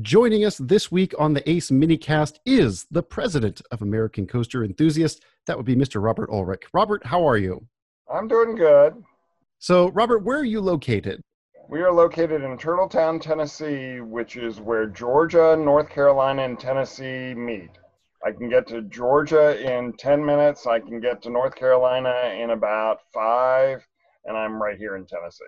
Joining 0.00 0.46
us 0.46 0.56
this 0.56 0.90
week 0.90 1.12
on 1.18 1.34
the 1.34 1.48
ACE 1.48 1.70
minicast 1.70 2.38
is 2.46 2.86
the 2.90 3.02
president 3.02 3.60
of 3.70 3.82
American 3.82 4.26
Coaster 4.26 4.64
Enthusiasts. 4.64 5.20
That 5.46 5.58
would 5.58 5.66
be 5.66 5.76
Mr. 5.76 6.02
Robert 6.02 6.30
Ulrich. 6.30 6.62
Robert, 6.72 7.04
how 7.04 7.28
are 7.28 7.36
you? 7.36 7.66
I'm 8.10 8.26
doing 8.26 8.56
good. 8.56 8.94
So, 9.58 9.90
Robert, 9.90 10.20
where 10.20 10.38
are 10.38 10.46
you 10.46 10.62
located? 10.62 11.20
We 11.68 11.82
are 11.82 11.92
located 11.92 12.40
in 12.40 12.56
Turtletown, 12.56 13.20
Tennessee, 13.20 14.00
which 14.00 14.36
is 14.36 14.60
where 14.60 14.86
Georgia, 14.86 15.54
North 15.58 15.90
Carolina, 15.90 16.44
and 16.44 16.58
Tennessee 16.58 17.34
meet. 17.34 17.72
I 18.24 18.32
can 18.32 18.48
get 18.48 18.66
to 18.68 18.80
Georgia 18.82 19.60
in 19.60 19.92
10 19.98 20.24
minutes. 20.24 20.66
I 20.66 20.80
can 20.80 21.00
get 21.00 21.20
to 21.24 21.30
North 21.30 21.54
Carolina 21.54 22.34
in 22.40 22.50
about 22.50 23.00
five, 23.12 23.86
and 24.24 24.38
I'm 24.38 24.60
right 24.60 24.78
here 24.78 24.96
in 24.96 25.04
Tennessee. 25.04 25.44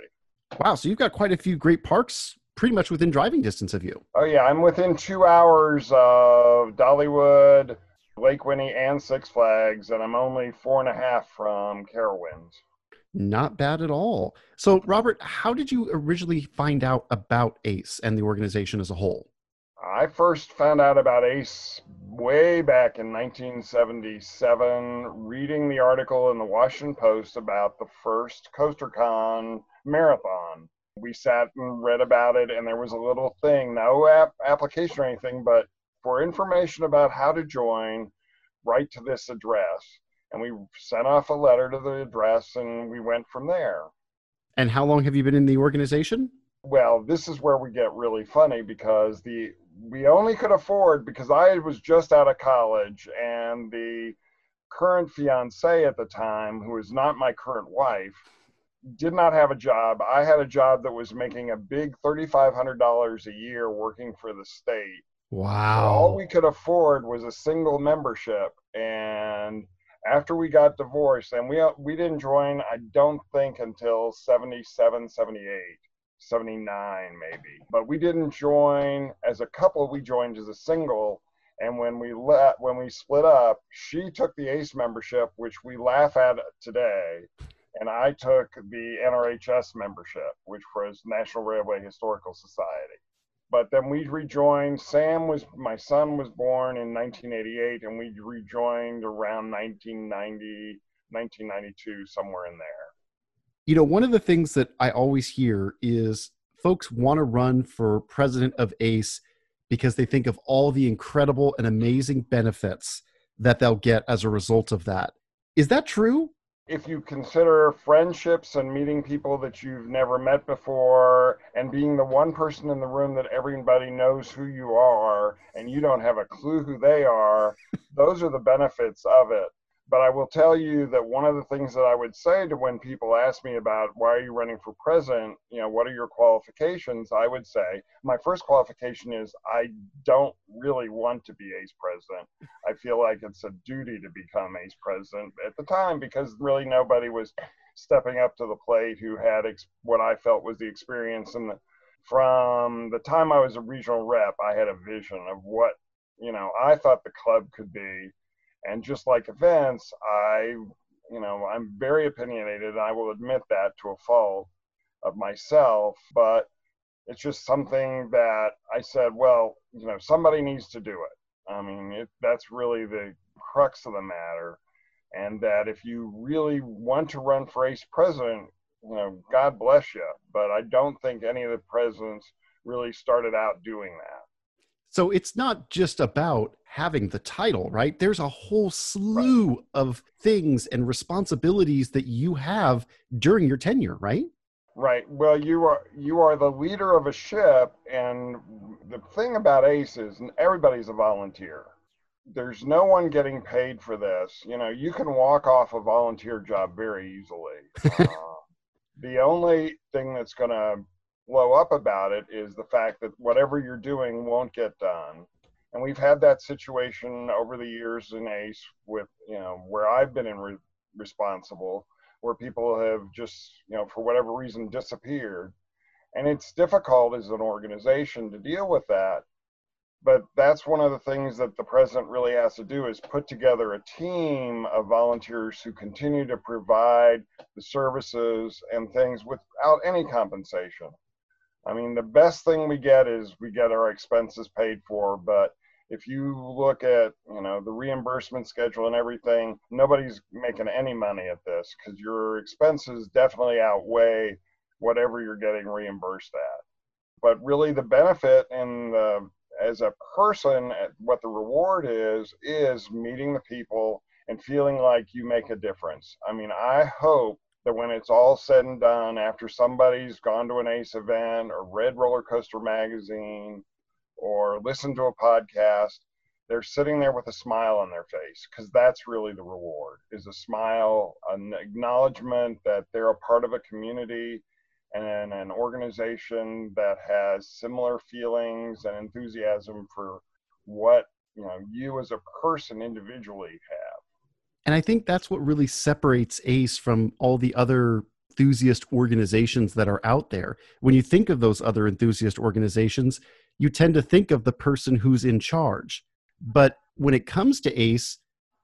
Wow, 0.60 0.74
so 0.74 0.90
you've 0.90 0.98
got 0.98 1.12
quite 1.12 1.32
a 1.32 1.36
few 1.38 1.56
great 1.56 1.82
parks 1.82 2.36
pretty 2.56 2.74
much 2.74 2.90
within 2.90 3.10
driving 3.10 3.42
distance 3.42 3.74
of 3.74 3.84
you. 3.84 4.04
Oh 4.14 4.24
yeah, 4.24 4.44
I'm 4.44 4.62
within 4.62 4.96
two 4.96 5.24
hours 5.24 5.90
of 5.92 6.76
Dollywood, 6.76 7.76
Lake 8.16 8.44
Winnie, 8.44 8.74
and 8.74 9.02
Six 9.02 9.28
Flags, 9.28 9.90
and 9.90 10.02
I'm 10.02 10.14
only 10.14 10.52
four 10.62 10.80
and 10.80 10.88
a 10.88 10.94
half 10.94 11.28
from 11.36 11.84
Carowinds. 11.86 12.52
Not 13.12 13.56
bad 13.56 13.80
at 13.80 13.90
all. 13.90 14.34
So, 14.56 14.80
Robert, 14.86 15.22
how 15.22 15.54
did 15.54 15.70
you 15.70 15.88
originally 15.92 16.40
find 16.40 16.82
out 16.82 17.06
about 17.10 17.58
ACE 17.64 18.00
and 18.02 18.18
the 18.18 18.22
organization 18.22 18.80
as 18.80 18.90
a 18.90 18.94
whole? 18.94 19.30
I 19.84 20.06
first 20.06 20.52
found 20.52 20.80
out 20.80 20.98
about 20.98 21.24
ACE 21.24 21.80
way 22.08 22.62
back 22.62 22.98
in 22.98 23.12
1977, 23.12 25.26
reading 25.26 25.68
the 25.68 25.78
article 25.78 26.30
in 26.30 26.38
the 26.38 26.44
Washington 26.44 26.96
Post 26.96 27.36
about 27.36 27.78
the 27.78 27.86
first 28.02 28.48
CoasterCon 28.56 29.62
marathon 29.84 30.68
we 30.96 31.12
sat 31.12 31.48
and 31.56 31.82
read 31.82 32.00
about 32.00 32.36
it 32.36 32.50
and 32.50 32.66
there 32.66 32.80
was 32.80 32.92
a 32.92 32.96
little 32.96 33.36
thing 33.42 33.74
no 33.74 34.06
app 34.06 34.32
application 34.46 35.00
or 35.00 35.04
anything 35.04 35.42
but 35.42 35.66
for 36.02 36.22
information 36.22 36.84
about 36.84 37.10
how 37.10 37.32
to 37.32 37.44
join 37.44 38.10
write 38.64 38.90
to 38.92 39.00
this 39.00 39.28
address. 39.28 39.82
And 40.32 40.40
we 40.40 40.52
sent 40.78 41.06
off 41.06 41.30
a 41.30 41.34
letter 41.34 41.70
to 41.70 41.78
the 41.78 42.02
address 42.02 42.56
and 42.56 42.90
we 42.90 43.00
went 43.00 43.26
from 43.28 43.46
there. 43.46 43.82
And 44.56 44.70
how 44.70 44.84
long 44.84 45.04
have 45.04 45.14
you 45.14 45.22
been 45.22 45.34
in 45.34 45.46
the 45.46 45.56
organization? 45.56 46.30
Well 46.62 47.02
this 47.02 47.28
is 47.28 47.40
where 47.40 47.58
we 47.58 47.70
get 47.72 47.92
really 47.92 48.24
funny 48.24 48.62
because 48.62 49.20
the 49.22 49.52
we 49.82 50.06
only 50.06 50.36
could 50.36 50.52
afford 50.52 51.04
because 51.04 51.32
i 51.32 51.58
was 51.58 51.80
just 51.80 52.12
out 52.12 52.28
of 52.28 52.38
college 52.38 53.08
and 53.20 53.72
the 53.72 54.14
current 54.70 55.10
fiance 55.10 55.84
at 55.84 55.96
the 55.96 56.04
time 56.04 56.60
who 56.60 56.78
is 56.78 56.92
not 56.92 57.18
my 57.18 57.32
current 57.32 57.68
wife 57.68 58.14
did 58.96 59.12
not 59.12 59.32
have 59.32 59.50
a 59.50 59.56
job. 59.56 60.00
I 60.02 60.24
had 60.24 60.40
a 60.40 60.46
job 60.46 60.82
that 60.82 60.92
was 60.92 61.14
making 61.14 61.50
a 61.50 61.56
big 61.56 61.94
$3,500 62.04 63.26
a 63.26 63.32
year 63.32 63.70
working 63.70 64.12
for 64.20 64.32
the 64.32 64.44
state. 64.44 65.02
Wow. 65.30 65.92
All 65.92 66.16
we 66.16 66.26
could 66.26 66.44
afford 66.44 67.04
was 67.04 67.24
a 67.24 67.32
single 67.32 67.78
membership. 67.78 68.52
And 68.74 69.64
after 70.10 70.36
we 70.36 70.48
got 70.48 70.76
divorced, 70.76 71.32
and 71.32 71.48
we, 71.48 71.62
we 71.78 71.96
didn't 71.96 72.20
join, 72.20 72.60
I 72.60 72.76
don't 72.92 73.20
think, 73.32 73.58
until 73.58 74.12
77, 74.12 75.08
78. 75.08 75.60
79 76.20 77.10
maybe 77.20 77.58
but 77.70 77.86
we 77.86 77.98
didn't 77.98 78.30
join 78.30 79.12
as 79.28 79.40
a 79.40 79.46
couple 79.46 79.90
we 79.90 80.00
joined 80.00 80.38
as 80.38 80.48
a 80.48 80.54
single 80.54 81.20
and 81.60 81.76
when 81.76 81.98
we 81.98 82.14
let 82.14 82.54
when 82.60 82.76
we 82.76 82.88
split 82.88 83.24
up 83.24 83.58
she 83.70 84.10
took 84.10 84.34
the 84.36 84.48
ace 84.48 84.74
membership 84.74 85.30
which 85.36 85.62
we 85.64 85.76
laugh 85.76 86.16
at 86.16 86.38
today 86.62 87.20
and 87.80 87.88
I 87.88 88.12
took 88.12 88.52
the 88.54 88.96
NRHS 89.04 89.74
membership, 89.74 90.32
which 90.44 90.62
was 90.76 91.02
National 91.04 91.44
Railway 91.44 91.82
Historical 91.82 92.34
Society. 92.34 92.98
But 93.50 93.70
then 93.70 93.88
we 93.88 94.06
rejoined. 94.06 94.80
Sam 94.80 95.28
was 95.28 95.44
my 95.56 95.76
son 95.76 96.16
was 96.16 96.28
born 96.30 96.76
in 96.76 96.92
1988, 96.94 97.82
and 97.82 97.98
we 97.98 98.12
rejoined 98.20 99.04
around 99.04 99.50
1990, 99.50 100.80
1992, 101.10 102.06
somewhere 102.06 102.46
in 102.46 102.58
there. 102.58 102.66
You 103.66 103.76
know, 103.76 103.84
one 103.84 104.02
of 104.02 104.10
the 104.10 104.18
things 104.18 104.54
that 104.54 104.70
I 104.80 104.90
always 104.90 105.28
hear 105.28 105.74
is 105.82 106.30
folks 106.62 106.90
want 106.90 107.18
to 107.18 107.24
run 107.24 107.62
for 107.62 108.00
president 108.00 108.54
of 108.54 108.74
ACE 108.80 109.20
because 109.68 109.94
they 109.94 110.04
think 110.04 110.26
of 110.26 110.38
all 110.46 110.72
the 110.72 110.88
incredible 110.88 111.54
and 111.58 111.66
amazing 111.66 112.22
benefits 112.22 113.02
that 113.38 113.58
they'll 113.58 113.74
get 113.74 114.04
as 114.08 114.24
a 114.24 114.28
result 114.28 114.72
of 114.72 114.84
that. 114.84 115.12
Is 115.56 115.68
that 115.68 115.86
true? 115.86 116.30
If 116.66 116.88
you 116.88 117.00
consider 117.00 117.72
friendships 117.72 118.54
and 118.54 118.72
meeting 118.72 119.02
people 119.02 119.36
that 119.36 119.62
you've 119.62 119.88
never 119.88 120.18
met 120.18 120.46
before 120.46 121.38
and 121.54 121.70
being 121.70 121.96
the 121.96 122.04
one 122.04 122.32
person 122.32 122.70
in 122.70 122.80
the 122.80 122.86
room 122.86 123.14
that 123.14 123.26
everybody 123.26 123.90
knows 123.90 124.30
who 124.30 124.46
you 124.46 124.72
are 124.72 125.36
and 125.54 125.70
you 125.70 125.80
don't 125.80 126.00
have 126.00 126.16
a 126.16 126.24
clue 126.24 126.62
who 126.62 126.78
they 126.78 127.04
are, 127.04 127.54
those 127.94 128.22
are 128.22 128.30
the 128.30 128.38
benefits 128.38 129.04
of 129.04 129.30
it. 129.30 129.48
But 129.88 130.00
I 130.00 130.08
will 130.08 130.26
tell 130.26 130.56
you 130.56 130.86
that 130.86 131.04
one 131.04 131.26
of 131.26 131.34
the 131.34 131.44
things 131.44 131.74
that 131.74 131.82
I 131.84 131.94
would 131.94 132.16
say 132.16 132.48
to 132.48 132.56
when 132.56 132.78
people 132.78 133.14
ask 133.14 133.44
me 133.44 133.56
about 133.56 133.90
why 133.94 134.14
are 134.14 134.20
you 134.20 134.32
running 134.32 134.58
for 134.64 134.74
president, 134.82 135.36
you 135.50 135.60
know, 135.60 135.68
what 135.68 135.86
are 135.86 135.92
your 135.94 136.08
qualifications? 136.08 137.12
I 137.12 137.26
would 137.26 137.46
say 137.46 137.82
my 138.02 138.16
first 138.24 138.44
qualification 138.44 139.12
is 139.12 139.34
I 139.46 139.66
don't 140.04 140.34
really 140.48 140.88
want 140.88 141.24
to 141.26 141.34
be 141.34 141.52
ACE 141.62 141.74
president. 141.78 142.26
I 142.66 142.72
feel 142.74 142.98
like 142.98 143.18
it's 143.22 143.44
a 143.44 143.50
duty 143.66 143.98
to 144.00 144.08
become 144.14 144.56
ACE 144.56 144.74
president 144.80 145.34
at 145.46 145.54
the 145.56 145.64
time 145.64 146.00
because 146.00 146.34
really 146.40 146.64
nobody 146.64 147.10
was 147.10 147.34
stepping 147.74 148.18
up 148.18 148.36
to 148.36 148.46
the 148.46 148.56
plate 148.64 148.98
who 148.98 149.16
had 149.16 149.44
ex- 149.44 149.66
what 149.82 150.00
I 150.00 150.16
felt 150.16 150.44
was 150.44 150.58
the 150.58 150.66
experience 150.66 151.34
and 151.34 151.50
the, 151.50 151.58
from 152.04 152.90
the 152.90 152.98
time 153.00 153.32
I 153.32 153.40
was 153.40 153.56
a 153.56 153.60
regional 153.60 154.06
rep, 154.06 154.34
I 154.44 154.54
had 154.54 154.68
a 154.68 154.76
vision 154.86 155.26
of 155.30 155.38
what 155.42 155.72
you 156.18 156.32
know 156.32 156.50
I 156.62 156.76
thought 156.76 157.04
the 157.04 157.12
club 157.22 157.50
could 157.52 157.72
be 157.72 158.10
and 158.64 158.82
just 158.82 159.06
like 159.06 159.28
events, 159.28 159.92
I, 160.02 160.54
you 161.10 161.20
know, 161.20 161.46
I'm 161.52 161.74
very 161.78 162.06
opinionated. 162.06 162.70
And 162.70 162.80
I 162.80 162.92
will 162.92 163.10
admit 163.10 163.42
that 163.50 163.72
to 163.82 163.90
a 163.90 163.96
fault 164.06 164.48
of 165.02 165.16
myself, 165.16 165.96
but 166.14 166.48
it's 167.06 167.20
just 167.20 167.44
something 167.44 168.08
that 168.10 168.50
I 168.74 168.80
said, 168.80 169.12
well, 169.14 169.56
you 169.72 169.86
know, 169.86 169.98
somebody 169.98 170.40
needs 170.40 170.68
to 170.70 170.80
do 170.80 170.92
it. 170.92 171.52
I 171.52 171.60
mean, 171.60 171.92
it, 171.92 172.08
that's 172.22 172.50
really 172.50 172.86
the 172.86 173.14
crux 173.38 173.84
of 173.86 173.92
the 173.92 174.02
matter. 174.02 174.58
And 175.12 175.40
that 175.42 175.68
if 175.68 175.84
you 175.84 176.12
really 176.16 176.60
want 176.60 177.10
to 177.10 177.20
run 177.20 177.46
for 177.46 177.66
ace 177.66 177.84
president, 177.92 178.48
you 178.82 178.94
know, 178.94 179.22
God 179.30 179.58
bless 179.58 179.94
you. 179.94 180.06
But 180.32 180.50
I 180.50 180.62
don't 180.62 181.00
think 181.02 181.22
any 181.22 181.42
of 181.42 181.50
the 181.50 181.60
presidents 181.68 182.26
really 182.64 182.92
started 182.92 183.34
out 183.34 183.62
doing 183.62 183.96
that. 183.98 184.22
So 184.90 185.10
it's 185.10 185.36
not 185.36 185.70
just 185.70 186.00
about 186.00 186.56
having 186.64 187.08
the 187.08 187.18
title, 187.20 187.70
right? 187.70 187.98
There's 187.98 188.18
a 188.18 188.28
whole 188.28 188.70
slew 188.70 189.48
right. 189.48 189.58
of 189.74 190.02
things 190.20 190.66
and 190.66 190.88
responsibilities 190.88 191.90
that 191.90 192.06
you 192.06 192.34
have 192.34 192.86
during 193.18 193.46
your 193.46 193.56
tenure, 193.56 193.96
right? 193.96 194.26
Right. 194.76 195.08
Well, 195.08 195.40
you 195.40 195.64
are 195.64 195.82
you 195.96 196.18
are 196.18 196.36
the 196.36 196.50
leader 196.50 196.96
of 196.96 197.06
a 197.06 197.12
ship, 197.12 197.72
and 197.90 198.36
the 198.90 199.00
thing 199.14 199.36
about 199.36 199.64
ACE 199.64 199.96
is 199.96 200.20
everybody's 200.36 200.88
a 200.88 200.92
volunteer. 200.92 201.64
There's 202.26 202.64
no 202.64 202.84
one 202.84 203.08
getting 203.08 203.40
paid 203.40 203.80
for 203.80 203.96
this. 203.96 204.42
You 204.44 204.58
know, 204.58 204.70
you 204.70 204.92
can 204.92 205.14
walk 205.14 205.46
off 205.46 205.74
a 205.74 205.80
volunteer 205.80 206.40
job 206.40 206.74
very 206.74 207.20
easily. 207.20 207.60
uh, 208.00 208.34
the 208.98 209.18
only 209.18 209.76
thing 209.92 210.12
that's 210.12 210.34
going 210.34 210.50
to 210.50 210.76
blow 211.26 211.52
up 211.52 211.72
about 211.72 212.12
it 212.12 212.26
is 212.30 212.54
the 212.54 212.64
fact 212.64 213.00
that 213.00 213.18
whatever 213.18 213.58
you're 213.58 213.76
doing 213.76 214.26
won't 214.26 214.52
get 214.52 214.78
done. 214.78 215.26
And 215.72 215.82
we've 215.82 215.98
had 215.98 216.20
that 216.20 216.42
situation 216.42 217.30
over 217.30 217.56
the 217.56 217.66
years 217.66 218.12
in 218.12 218.28
ACE 218.28 218.62
with, 218.86 219.08
you 219.28 219.38
know, 219.38 219.62
where 219.68 219.88
I've 219.88 220.14
been 220.14 220.26
in 220.26 220.38
re- 220.38 220.56
responsible, 220.96 221.86
where 222.20 222.34
people 222.34 222.78
have 222.78 223.10
just, 223.12 223.52
you 223.68 223.76
know, 223.76 223.86
for 223.86 224.04
whatever 224.04 224.32
reason 224.32 224.68
disappeared. 224.68 225.52
And 226.14 226.28
it's 226.28 226.52
difficult 226.52 227.16
as 227.16 227.30
an 227.30 227.40
organization 227.40 228.30
to 228.30 228.38
deal 228.38 228.68
with 228.68 228.86
that. 228.88 229.22
But 230.04 230.22
that's 230.36 230.66
one 230.66 230.80
of 230.80 230.92
the 230.92 230.98
things 230.98 231.38
that 231.38 231.56
the 231.56 231.64
president 231.64 232.08
really 232.08 232.32
has 232.32 232.54
to 232.56 232.64
do 232.64 232.86
is 232.86 233.00
put 233.00 233.26
together 233.26 233.72
a 233.72 233.82
team 233.98 234.66
of 234.66 234.86
volunteers 234.86 235.60
who 235.62 235.72
continue 235.72 236.26
to 236.26 236.36
provide 236.36 237.24
the 237.56 237.62
services 237.62 238.62
and 238.70 238.92
things 238.92 239.24
without 239.24 239.80
any 239.82 240.04
compensation 240.04 240.88
I 241.66 241.72
mean, 241.72 241.94
the 241.94 242.02
best 242.02 242.44
thing 242.44 242.68
we 242.68 242.78
get 242.78 243.08
is 243.08 243.34
we 243.40 243.50
get 243.50 243.72
our 243.72 243.90
expenses 243.90 244.48
paid 244.56 244.80
for, 244.86 245.16
but 245.16 245.50
if 245.90 246.06
you 246.06 246.36
look 246.38 246.82
at 246.82 247.12
you 247.28 247.42
know 247.42 247.60
the 247.62 247.70
reimbursement 247.70 248.48
schedule 248.48 248.86
and 248.86 248.96
everything 248.96 249.58
nobody's 249.70 250.20
making 250.32 250.68
any 250.68 250.94
money 250.94 251.28
at 251.30 251.44
this 251.44 251.74
because 251.76 251.98
your 252.00 252.38
expenses 252.38 253.08
definitely 253.14 253.60
outweigh 253.60 254.36
whatever 254.78 255.20
you're 255.20 255.36
getting 255.36 255.66
reimbursed 255.66 256.34
at. 256.34 256.64
But 257.22 257.42
really 257.42 257.72
the 257.72 257.82
benefit 257.82 258.46
and 258.50 258.94
as 259.62 259.82
a 259.82 259.92
person 260.16 260.72
what 260.98 261.20
the 261.22 261.28
reward 261.28 261.86
is 261.88 262.34
is 262.42 262.90
meeting 262.90 263.34
the 263.34 263.40
people 263.40 264.02
and 264.28 264.42
feeling 264.42 264.78
like 264.78 265.06
you 265.12 265.28
make 265.28 265.50
a 265.50 265.56
difference. 265.56 266.16
I 266.28 266.32
mean 266.32 266.50
i 266.50 266.90
hope 266.98 267.38
that 267.64 267.74
when 267.74 267.90
it's 267.90 268.10
all 268.10 268.36
said 268.36 268.64
and 268.64 268.80
done, 268.80 269.18
after 269.18 269.48
somebody's 269.48 270.20
gone 270.20 270.48
to 270.48 270.58
an 270.58 270.68
ACE 270.68 270.94
event 270.94 271.50
or 271.50 271.64
read 271.64 271.96
Roller 271.96 272.22
Coaster 272.22 272.60
Magazine 272.60 273.64
or 274.16 274.60
listened 274.62 274.96
to 274.96 275.04
a 275.04 275.14
podcast, 275.14 275.98
they're 276.48 276.62
sitting 276.62 277.00
there 277.00 277.12
with 277.12 277.26
a 277.26 277.32
smile 277.32 277.78
on 277.78 277.90
their 277.90 278.04
face 278.04 278.46
because 278.50 278.70
that's 278.70 279.08
really 279.08 279.32
the 279.32 279.42
reward 279.42 280.00
is 280.12 280.26
a 280.26 280.32
smile, 280.32 281.14
an 281.30 281.54
acknowledgement 281.58 282.58
that 282.64 282.84
they're 282.92 283.10
a 283.10 283.16
part 283.16 283.44
of 283.44 283.54
a 283.54 283.60
community 283.60 284.42
and 284.92 285.32
an 285.32 285.50
organization 285.50 286.72
that 286.76 286.96
has 287.06 287.48
similar 287.48 287.98
feelings 288.10 288.84
and 288.84 288.96
enthusiasm 288.96 289.86
for 289.94 290.20
what 290.66 291.06
you 291.34 291.42
know 291.42 291.58
you 291.70 291.98
as 291.98 292.12
a 292.12 292.20
person 292.40 292.80
individually 292.80 293.58
have 293.70 293.83
and 294.66 294.74
i 294.74 294.80
think 294.80 295.06
that's 295.06 295.30
what 295.30 295.44
really 295.44 295.66
separates 295.66 296.40
ace 296.44 296.76
from 296.78 297.12
all 297.18 297.38
the 297.38 297.54
other 297.54 298.02
enthusiast 298.30 298.84
organizations 298.92 299.74
that 299.74 299.88
are 299.88 300.00
out 300.04 300.30
there 300.30 300.56
when 300.80 300.94
you 300.94 301.02
think 301.02 301.28
of 301.28 301.40
those 301.40 301.60
other 301.60 301.86
enthusiast 301.86 302.38
organizations 302.38 303.20
you 303.58 303.68
tend 303.68 303.94
to 303.94 304.02
think 304.02 304.30
of 304.30 304.44
the 304.44 304.52
person 304.52 304.96
who's 304.96 305.24
in 305.24 305.38
charge 305.38 306.04
but 306.40 306.76
when 306.96 307.14
it 307.14 307.26
comes 307.26 307.60
to 307.60 307.80
ace 307.80 308.18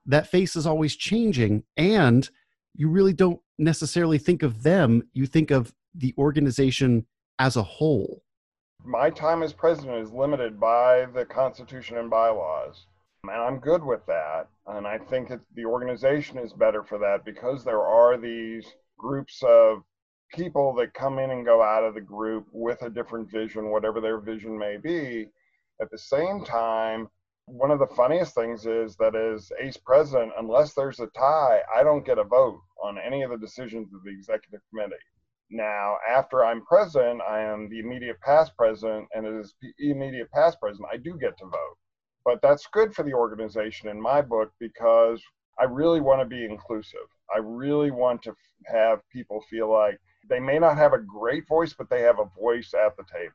that 0.07 0.27
face 0.27 0.57
is 0.57 0.67
always 0.67 0.97
changing 0.97 1.63
and 1.77 2.31
you 2.75 2.89
really 2.89 3.13
don't 3.13 3.41
necessarily 3.59 4.19
think 4.19 4.43
of 4.43 4.63
them 4.63 5.03
you 5.13 5.27
think 5.27 5.51
of 5.51 5.73
the 5.95 6.15
organization 6.19 7.07
as 7.39 7.57
a 7.57 7.63
whole? 7.63 8.23
My 8.85 9.11
time 9.11 9.43
as 9.43 9.53
president 9.53 9.99
is 9.99 10.13
limited 10.13 10.59
by 10.59 11.07
the 11.07 11.25
Constitution 11.25 11.99
and 11.99 12.09
bylaws. 12.09 12.87
And 13.25 13.33
I'm 13.33 13.59
good 13.59 13.85
with 13.85 14.05
that. 14.07 14.49
And 14.67 14.87
I 14.87 14.99
think 14.99 15.31
it, 15.31 15.41
the 15.55 15.65
organization 15.65 16.39
is 16.39 16.53
better 16.53 16.83
for 16.83 16.99
that 16.99 17.25
because 17.25 17.65
there 17.65 17.83
are 17.83 18.17
these 18.17 18.67
groups 18.99 19.43
of 19.43 19.83
people 20.33 20.75
that 20.75 20.95
come 20.95 21.19
in 21.19 21.31
and 21.31 21.45
go 21.45 21.63
out 21.63 21.85
of 21.85 21.95
the 21.95 22.01
group 22.01 22.47
with 22.53 22.81
a 22.83 22.91
different 22.91 23.31
vision, 23.31 23.71
whatever 23.71 24.01
their 24.01 24.21
vision 24.21 24.59
may 24.59 24.77
be. 24.77 25.27
At 25.81 25.91
the 25.91 25.99
same 25.99 26.45
time, 26.45 27.09
one 27.47 27.71
of 27.71 27.79
the 27.79 27.95
funniest 27.95 28.35
things 28.35 28.65
is 28.65 28.97
that 28.97 29.17
as 29.17 29.51
ACE 29.61 29.77
president, 29.77 30.33
unless 30.39 30.73
there's 30.73 31.01
a 31.01 31.09
tie, 31.09 31.61
I 31.75 31.83
don't 31.83 32.07
get 32.07 32.19
a 32.19 32.25
vote 32.25 32.61
on 32.83 32.97
any 32.99 33.23
of 33.23 33.31
the 33.31 33.39
decisions 33.39 33.93
of 33.93 34.03
the 34.05 34.11
executive 34.11 34.61
committee. 34.71 35.03
Now, 35.51 35.97
after 36.09 36.45
I'm 36.45 36.65
president, 36.65 37.21
I 37.29 37.41
am 37.41 37.69
the 37.69 37.81
immediate 37.81 38.21
past 38.21 38.53
president, 38.57 39.09
and 39.13 39.27
as 39.27 39.53
immediate 39.79 40.31
past 40.31 40.61
president, 40.61 40.89
I 40.93 40.97
do 40.97 41.19
get 41.19 41.37
to 41.39 41.45
vote. 41.45 41.77
But 42.25 42.41
that's 42.43 42.67
good 42.73 42.95
for 42.95 43.03
the 43.03 43.15
organization 43.15 43.89
in 43.89 44.01
my 44.01 44.21
book 44.21 44.53
because 44.59 45.23
I 45.59 45.65
really 45.65 46.01
want 46.01 46.21
to 46.21 46.27
be 46.27 46.45
inclusive. 46.45 47.09
I 47.35 47.39
really 47.39 47.91
want 47.91 48.23
to 48.23 48.35
have 48.67 49.01
people 49.13 49.43
feel 49.49 49.71
like 49.71 49.99
they 50.29 50.41
may 50.41 50.59
not 50.59 50.77
have 50.77 50.93
a 50.93 50.99
great 50.99 51.47
voice, 51.49 51.73
but 51.73 51.89
they 51.91 52.03
have 52.03 52.19
a 52.19 52.31
voice 52.39 52.75
at 52.75 52.97
the 52.97 53.05
table. 53.05 53.35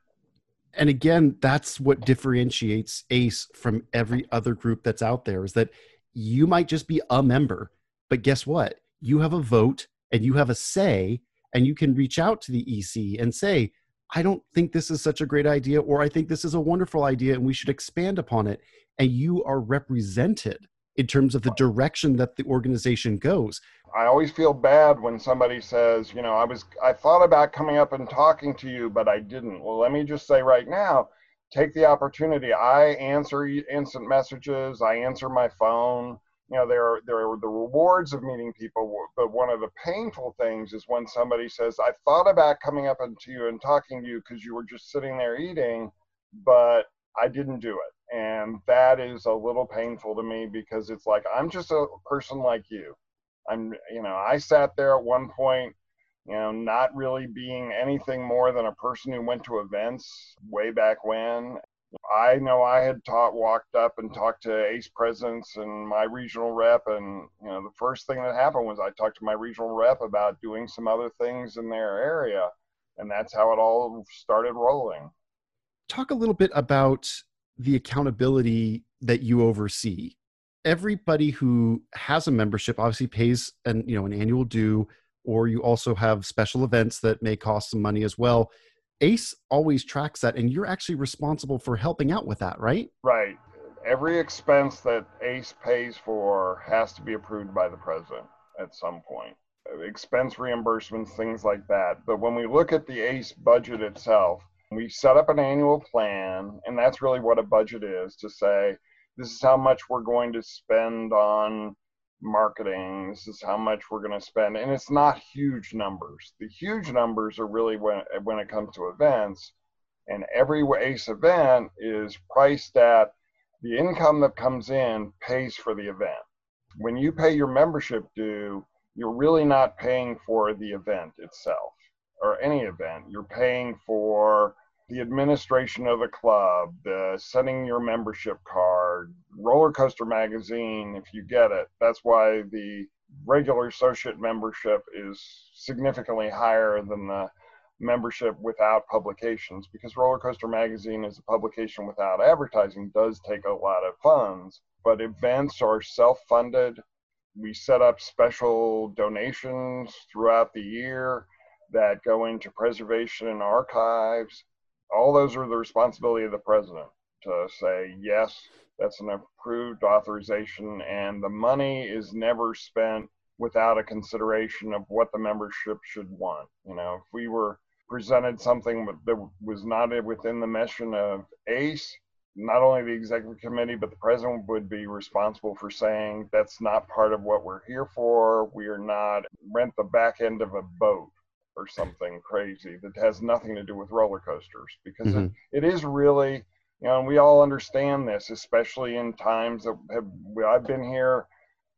And 0.73 0.89
again, 0.89 1.37
that's 1.39 1.79
what 1.79 2.01
differentiates 2.01 3.05
ACE 3.09 3.47
from 3.53 3.83
every 3.93 4.25
other 4.31 4.53
group 4.53 4.83
that's 4.83 5.01
out 5.01 5.25
there 5.25 5.43
is 5.45 5.53
that 5.53 5.69
you 6.13 6.47
might 6.47 6.67
just 6.67 6.87
be 6.87 7.01
a 7.09 7.23
member, 7.23 7.71
but 8.09 8.23
guess 8.23 8.45
what? 8.45 8.81
You 8.99 9.19
have 9.19 9.33
a 9.33 9.41
vote 9.41 9.87
and 10.11 10.23
you 10.23 10.33
have 10.33 10.49
a 10.49 10.55
say 10.55 11.21
and 11.53 11.65
you 11.65 11.75
can 11.75 11.95
reach 11.95 12.19
out 12.19 12.41
to 12.41 12.51
the 12.51 12.79
EC 12.79 13.19
and 13.19 13.33
say, 13.33 13.71
I 14.13 14.21
don't 14.21 14.43
think 14.53 14.71
this 14.71 14.91
is 14.91 15.01
such 15.01 15.21
a 15.21 15.25
great 15.25 15.47
idea, 15.47 15.81
or 15.81 16.01
I 16.01 16.09
think 16.09 16.29
this 16.29 16.45
is 16.45 16.53
a 16.53 16.59
wonderful 16.59 17.03
idea 17.03 17.33
and 17.33 17.43
we 17.43 17.53
should 17.53 17.69
expand 17.69 18.19
upon 18.19 18.47
it. 18.47 18.61
And 18.97 19.11
you 19.11 19.43
are 19.43 19.59
represented 19.59 20.67
in 20.95 21.07
terms 21.07 21.35
of 21.35 21.41
the 21.41 21.53
direction 21.57 22.15
that 22.17 22.35
the 22.35 22.45
organization 22.45 23.17
goes. 23.17 23.59
I 23.97 24.05
always 24.05 24.31
feel 24.31 24.53
bad 24.53 24.99
when 24.99 25.19
somebody 25.19 25.59
says, 25.61 26.13
you 26.13 26.21
know, 26.21 26.33
I 26.33 26.45
was 26.45 26.65
I 26.83 26.93
thought 26.93 27.23
about 27.23 27.53
coming 27.53 27.77
up 27.77 27.93
and 27.93 28.09
talking 28.09 28.55
to 28.55 28.69
you, 28.69 28.89
but 28.89 29.07
I 29.07 29.19
didn't. 29.19 29.63
Well, 29.63 29.77
let 29.77 29.91
me 29.91 30.03
just 30.03 30.27
say 30.27 30.41
right 30.41 30.67
now, 30.67 31.09
take 31.51 31.73
the 31.73 31.85
opportunity. 31.85 32.53
I 32.53 32.87
answer 32.91 33.45
instant 33.47 34.07
messages, 34.07 34.81
I 34.81 34.95
answer 34.95 35.29
my 35.29 35.49
phone 35.49 36.17
you 36.49 36.57
know 36.57 36.67
there 36.67 36.85
are 36.85 37.01
there 37.05 37.29
are 37.29 37.37
the 37.39 37.47
rewards 37.47 38.13
of 38.13 38.23
meeting 38.23 38.53
people 38.53 38.91
but 39.15 39.31
one 39.31 39.49
of 39.49 39.59
the 39.59 39.69
painful 39.83 40.35
things 40.39 40.73
is 40.73 40.85
when 40.87 41.07
somebody 41.07 41.49
says 41.49 41.77
i 41.79 41.91
thought 42.05 42.29
about 42.29 42.59
coming 42.59 42.87
up 42.87 42.97
to 43.19 43.31
you 43.31 43.47
and 43.47 43.61
talking 43.61 44.01
to 44.01 44.07
you 44.07 44.19
because 44.19 44.43
you 44.43 44.53
were 44.53 44.63
just 44.63 44.91
sitting 44.91 45.17
there 45.17 45.39
eating 45.39 45.91
but 46.45 46.83
i 47.21 47.27
didn't 47.27 47.59
do 47.59 47.71
it. 47.71 48.15
And 48.15 48.59
that 48.67 48.99
is 48.99 49.25
a 49.25 49.33
little 49.33 49.65
painful 49.65 50.15
to 50.15 50.23
me 50.23 50.47
because 50.51 50.89
it's 50.89 51.07
like 51.07 51.23
i'm 51.35 51.49
just 51.49 51.71
a 51.71 51.85
person 52.05 52.39
like 52.39 52.65
you. 52.69 52.93
I'm 53.49 53.73
you 53.91 54.03
know 54.03 54.15
i 54.15 54.37
sat 54.37 54.75
there 54.75 54.95
at 54.95 55.03
one 55.03 55.29
point 55.29 55.75
you 56.27 56.33
know 56.33 56.51
not 56.51 56.95
really 56.95 57.27
being 57.27 57.71
anything 57.71 58.23
more 58.23 58.51
than 58.51 58.65
a 58.67 58.73
person 58.73 59.13
who 59.13 59.21
went 59.21 59.43
to 59.45 59.59
events 59.59 60.35
way 60.49 60.71
back 60.71 61.03
when 61.03 61.57
I 62.15 62.35
know 62.35 62.63
I 62.63 62.79
had 62.79 63.03
taught, 63.05 63.33
walked 63.33 63.75
up 63.75 63.93
and 63.97 64.13
talked 64.13 64.43
to 64.43 64.65
ACE 64.65 64.89
presidents 64.95 65.57
and 65.57 65.87
my 65.87 66.03
regional 66.03 66.51
rep, 66.51 66.83
and 66.87 67.27
you 67.41 67.47
know 67.47 67.61
the 67.61 67.73
first 67.77 68.07
thing 68.07 68.21
that 68.21 68.35
happened 68.35 68.65
was 68.65 68.79
I 68.79 68.89
talked 68.91 69.17
to 69.19 69.25
my 69.25 69.33
regional 69.33 69.69
rep 69.71 70.01
about 70.01 70.41
doing 70.41 70.67
some 70.67 70.87
other 70.87 71.09
things 71.19 71.57
in 71.57 71.69
their 71.69 72.01
area, 72.01 72.49
and 72.97 73.09
that's 73.09 73.33
how 73.33 73.51
it 73.53 73.59
all 73.59 74.05
started 74.09 74.53
rolling. 74.53 75.09
Talk 75.89 76.11
a 76.11 76.15
little 76.15 76.33
bit 76.33 76.51
about 76.53 77.11
the 77.57 77.75
accountability 77.75 78.83
that 79.01 79.21
you 79.21 79.43
oversee. 79.43 80.15
Everybody 80.63 81.29
who 81.29 81.83
has 81.93 82.27
a 82.27 82.31
membership 82.31 82.79
obviously 82.79 83.07
pays 83.07 83.51
an 83.65 83.83
you 83.87 83.95
know 83.95 84.05
an 84.05 84.13
annual 84.13 84.45
due, 84.45 84.87
or 85.23 85.47
you 85.47 85.61
also 85.61 85.95
have 85.95 86.25
special 86.25 86.63
events 86.63 86.99
that 86.99 87.21
may 87.21 87.35
cost 87.35 87.71
some 87.71 87.81
money 87.81 88.03
as 88.03 88.17
well 88.17 88.51
ACE 89.01 89.35
always 89.49 89.83
tracks 89.83 90.21
that, 90.21 90.35
and 90.35 90.51
you're 90.51 90.65
actually 90.65 90.95
responsible 90.95 91.59
for 91.59 91.75
helping 91.75 92.11
out 92.11 92.25
with 92.25 92.39
that, 92.39 92.59
right? 92.59 92.89
Right. 93.03 93.37
Every 93.85 94.17
expense 94.17 94.79
that 94.81 95.05
ACE 95.21 95.53
pays 95.63 95.97
for 95.97 96.63
has 96.65 96.93
to 96.93 97.01
be 97.01 97.13
approved 97.13 97.53
by 97.53 97.67
the 97.69 97.77
president 97.77 98.25
at 98.59 98.73
some 98.73 99.01
point. 99.07 99.35
Expense 99.83 100.35
reimbursements, 100.35 101.15
things 101.15 101.43
like 101.43 101.67
that. 101.67 102.05
But 102.05 102.19
when 102.19 102.35
we 102.35 102.47
look 102.47 102.71
at 102.71 102.87
the 102.87 102.99
ACE 102.99 103.33
budget 103.33 103.81
itself, 103.81 104.43
we 104.71 104.89
set 104.89 105.17
up 105.17 105.29
an 105.29 105.39
annual 105.39 105.79
plan, 105.91 106.59
and 106.65 106.77
that's 106.77 107.01
really 107.01 107.19
what 107.19 107.39
a 107.39 107.43
budget 107.43 107.83
is 107.83 108.15
to 108.17 108.29
say, 108.29 108.75
this 109.17 109.31
is 109.31 109.41
how 109.41 109.57
much 109.57 109.81
we're 109.89 110.01
going 110.01 110.33
to 110.33 110.41
spend 110.41 111.13
on 111.13 111.75
marketing. 112.25 113.09
This 113.09 113.27
is 113.27 113.41
how 113.41 113.57
much 113.57 113.83
we're 113.89 114.05
going 114.05 114.19
to 114.19 114.25
spend, 114.25 114.57
and 114.57 114.71
it's 114.71 114.91
not 114.91 115.21
huge 115.33 115.73
numbers. 115.73 116.33
The 116.39 116.47
huge 116.47 116.91
numbers 116.91 117.39
are 117.39 117.47
really 117.47 117.77
when 117.77 118.01
when 118.23 118.39
it 118.39 118.49
comes 118.49 118.75
to 118.75 118.87
events, 118.87 119.53
and 120.07 120.25
every 120.33 120.63
ACE 120.79 121.07
event 121.07 121.71
is 121.77 122.17
priced 122.29 122.75
at 122.75 123.13
the 123.61 123.77
income 123.77 124.19
that 124.21 124.35
comes 124.35 124.69
in 124.69 125.13
pays 125.21 125.55
for 125.55 125.73
the 125.73 125.89
event. 125.89 126.25
When 126.77 126.97
you 126.97 127.11
pay 127.11 127.31
your 127.33 127.47
membership 127.47 128.03
due, 128.15 128.65
you're 128.95 129.15
really 129.15 129.45
not 129.45 129.77
paying 129.77 130.19
for 130.25 130.53
the 130.53 130.71
event 130.71 131.13
itself 131.17 131.73
or 132.21 132.41
any 132.41 132.61
event. 132.61 133.05
You're 133.09 133.23
paying 133.23 133.79
for 133.85 134.55
the 134.89 135.01
administration 135.01 135.87
of 135.87 135.99
the 135.99 136.07
club, 136.07 136.75
the 136.83 137.15
sending 137.17 137.65
your 137.65 137.79
membership 137.79 138.37
card, 138.43 139.13
roller 139.37 139.71
coaster 139.71 140.05
magazine, 140.05 140.95
if 140.95 141.11
you 141.11 141.23
get 141.23 141.51
it. 141.51 141.67
That's 141.81 142.01
why 142.03 142.43
the 142.51 142.85
regular 143.25 143.67
associate 143.67 144.19
membership 144.19 144.83
is 144.93 145.49
significantly 145.53 146.29
higher 146.29 146.81
than 146.83 147.07
the 147.07 147.29
membership 147.79 148.35
without 148.39 148.87
publications 148.87 149.67
because 149.71 149.97
roller 149.97 150.19
coaster 150.19 150.47
magazine 150.47 151.03
is 151.03 151.17
a 151.17 151.23
publication 151.23 151.85
without 151.85 152.23
advertising 152.23 152.89
does 152.93 153.19
take 153.27 153.43
a 153.45 153.51
lot 153.51 153.83
of 153.83 153.97
funds 154.01 154.61
but 154.85 155.01
events 155.01 155.61
are 155.61 155.81
self-funded 155.81 156.79
we 157.37 157.53
set 157.53 157.81
up 157.81 157.99
special 157.99 158.89
donations 158.95 159.93
throughout 160.09 160.53
the 160.53 160.61
year 160.61 161.25
that 161.73 162.01
go 162.05 162.25
into 162.25 162.49
preservation 162.51 163.27
and 163.27 163.41
archives 163.41 164.45
all 164.93 165.13
those 165.13 165.35
are 165.35 165.47
the 165.47 165.55
responsibility 165.55 166.25
of 166.25 166.31
the 166.31 166.37
president 166.37 166.87
to 167.23 167.47
say, 167.59 167.95
yes, 167.99 168.47
that's 168.77 168.99
an 168.99 169.09
approved 169.09 169.83
authorization, 169.83 170.81
and 170.81 171.23
the 171.23 171.29
money 171.29 171.83
is 171.83 172.13
never 172.13 172.53
spent 172.53 173.09
without 173.37 173.77
a 173.77 173.83
consideration 173.83 174.73
of 174.73 174.83
what 174.87 175.11
the 175.11 175.19
membership 175.19 175.77
should 175.83 176.09
want. 176.09 176.47
You 176.67 176.75
know, 176.75 176.95
if 176.95 177.03
we 177.13 177.27
were 177.27 177.59
presented 177.89 178.39
something 178.39 178.87
that 179.05 179.29
was 179.41 179.65
not 179.65 180.03
within 180.03 180.39
the 180.39 180.47
mission 180.47 180.93
of 180.93 181.25
ACE, 181.47 181.95
not 182.35 182.61
only 182.61 182.83
the 182.83 182.91
executive 182.91 183.39
committee, 183.39 183.75
but 183.75 183.91
the 183.91 183.95
president 183.97 184.45
would 184.47 184.67
be 184.67 184.87
responsible 184.87 185.55
for 185.55 185.69
saying 185.69 186.29
that's 186.33 186.59
not 186.59 186.87
part 186.89 187.13
of 187.13 187.21
what 187.21 187.45
we're 187.45 187.65
here 187.65 187.85
for. 187.85 188.49
We 188.53 188.67
are 188.67 188.77
not 188.77 189.23
rent 189.53 189.73
the 189.77 189.85
back 189.85 190.19
end 190.19 190.41
of 190.41 190.53
a 190.53 190.61
boat 190.79 191.11
or 191.57 191.67
something 191.67 192.21
crazy 192.23 192.77
that 192.81 192.95
has 193.01 193.21
nothing 193.21 193.55
to 193.55 193.63
do 193.63 193.75
with 193.75 193.91
roller 193.91 194.19
coasters 194.19 194.71
because 194.83 195.07
mm-hmm. 195.07 195.27
it, 195.51 195.63
it 195.63 195.73
is 195.73 195.83
really 195.85 196.43
you 196.81 196.87
know 196.87 197.01
we 197.01 197.17
all 197.17 197.41
understand 197.41 198.07
this 198.07 198.29
especially 198.29 198.97
in 198.97 199.13
times 199.13 199.63
that 199.63 199.77
have 199.91 200.05
i've 200.47 200.67
been 200.67 200.83
here 200.83 201.27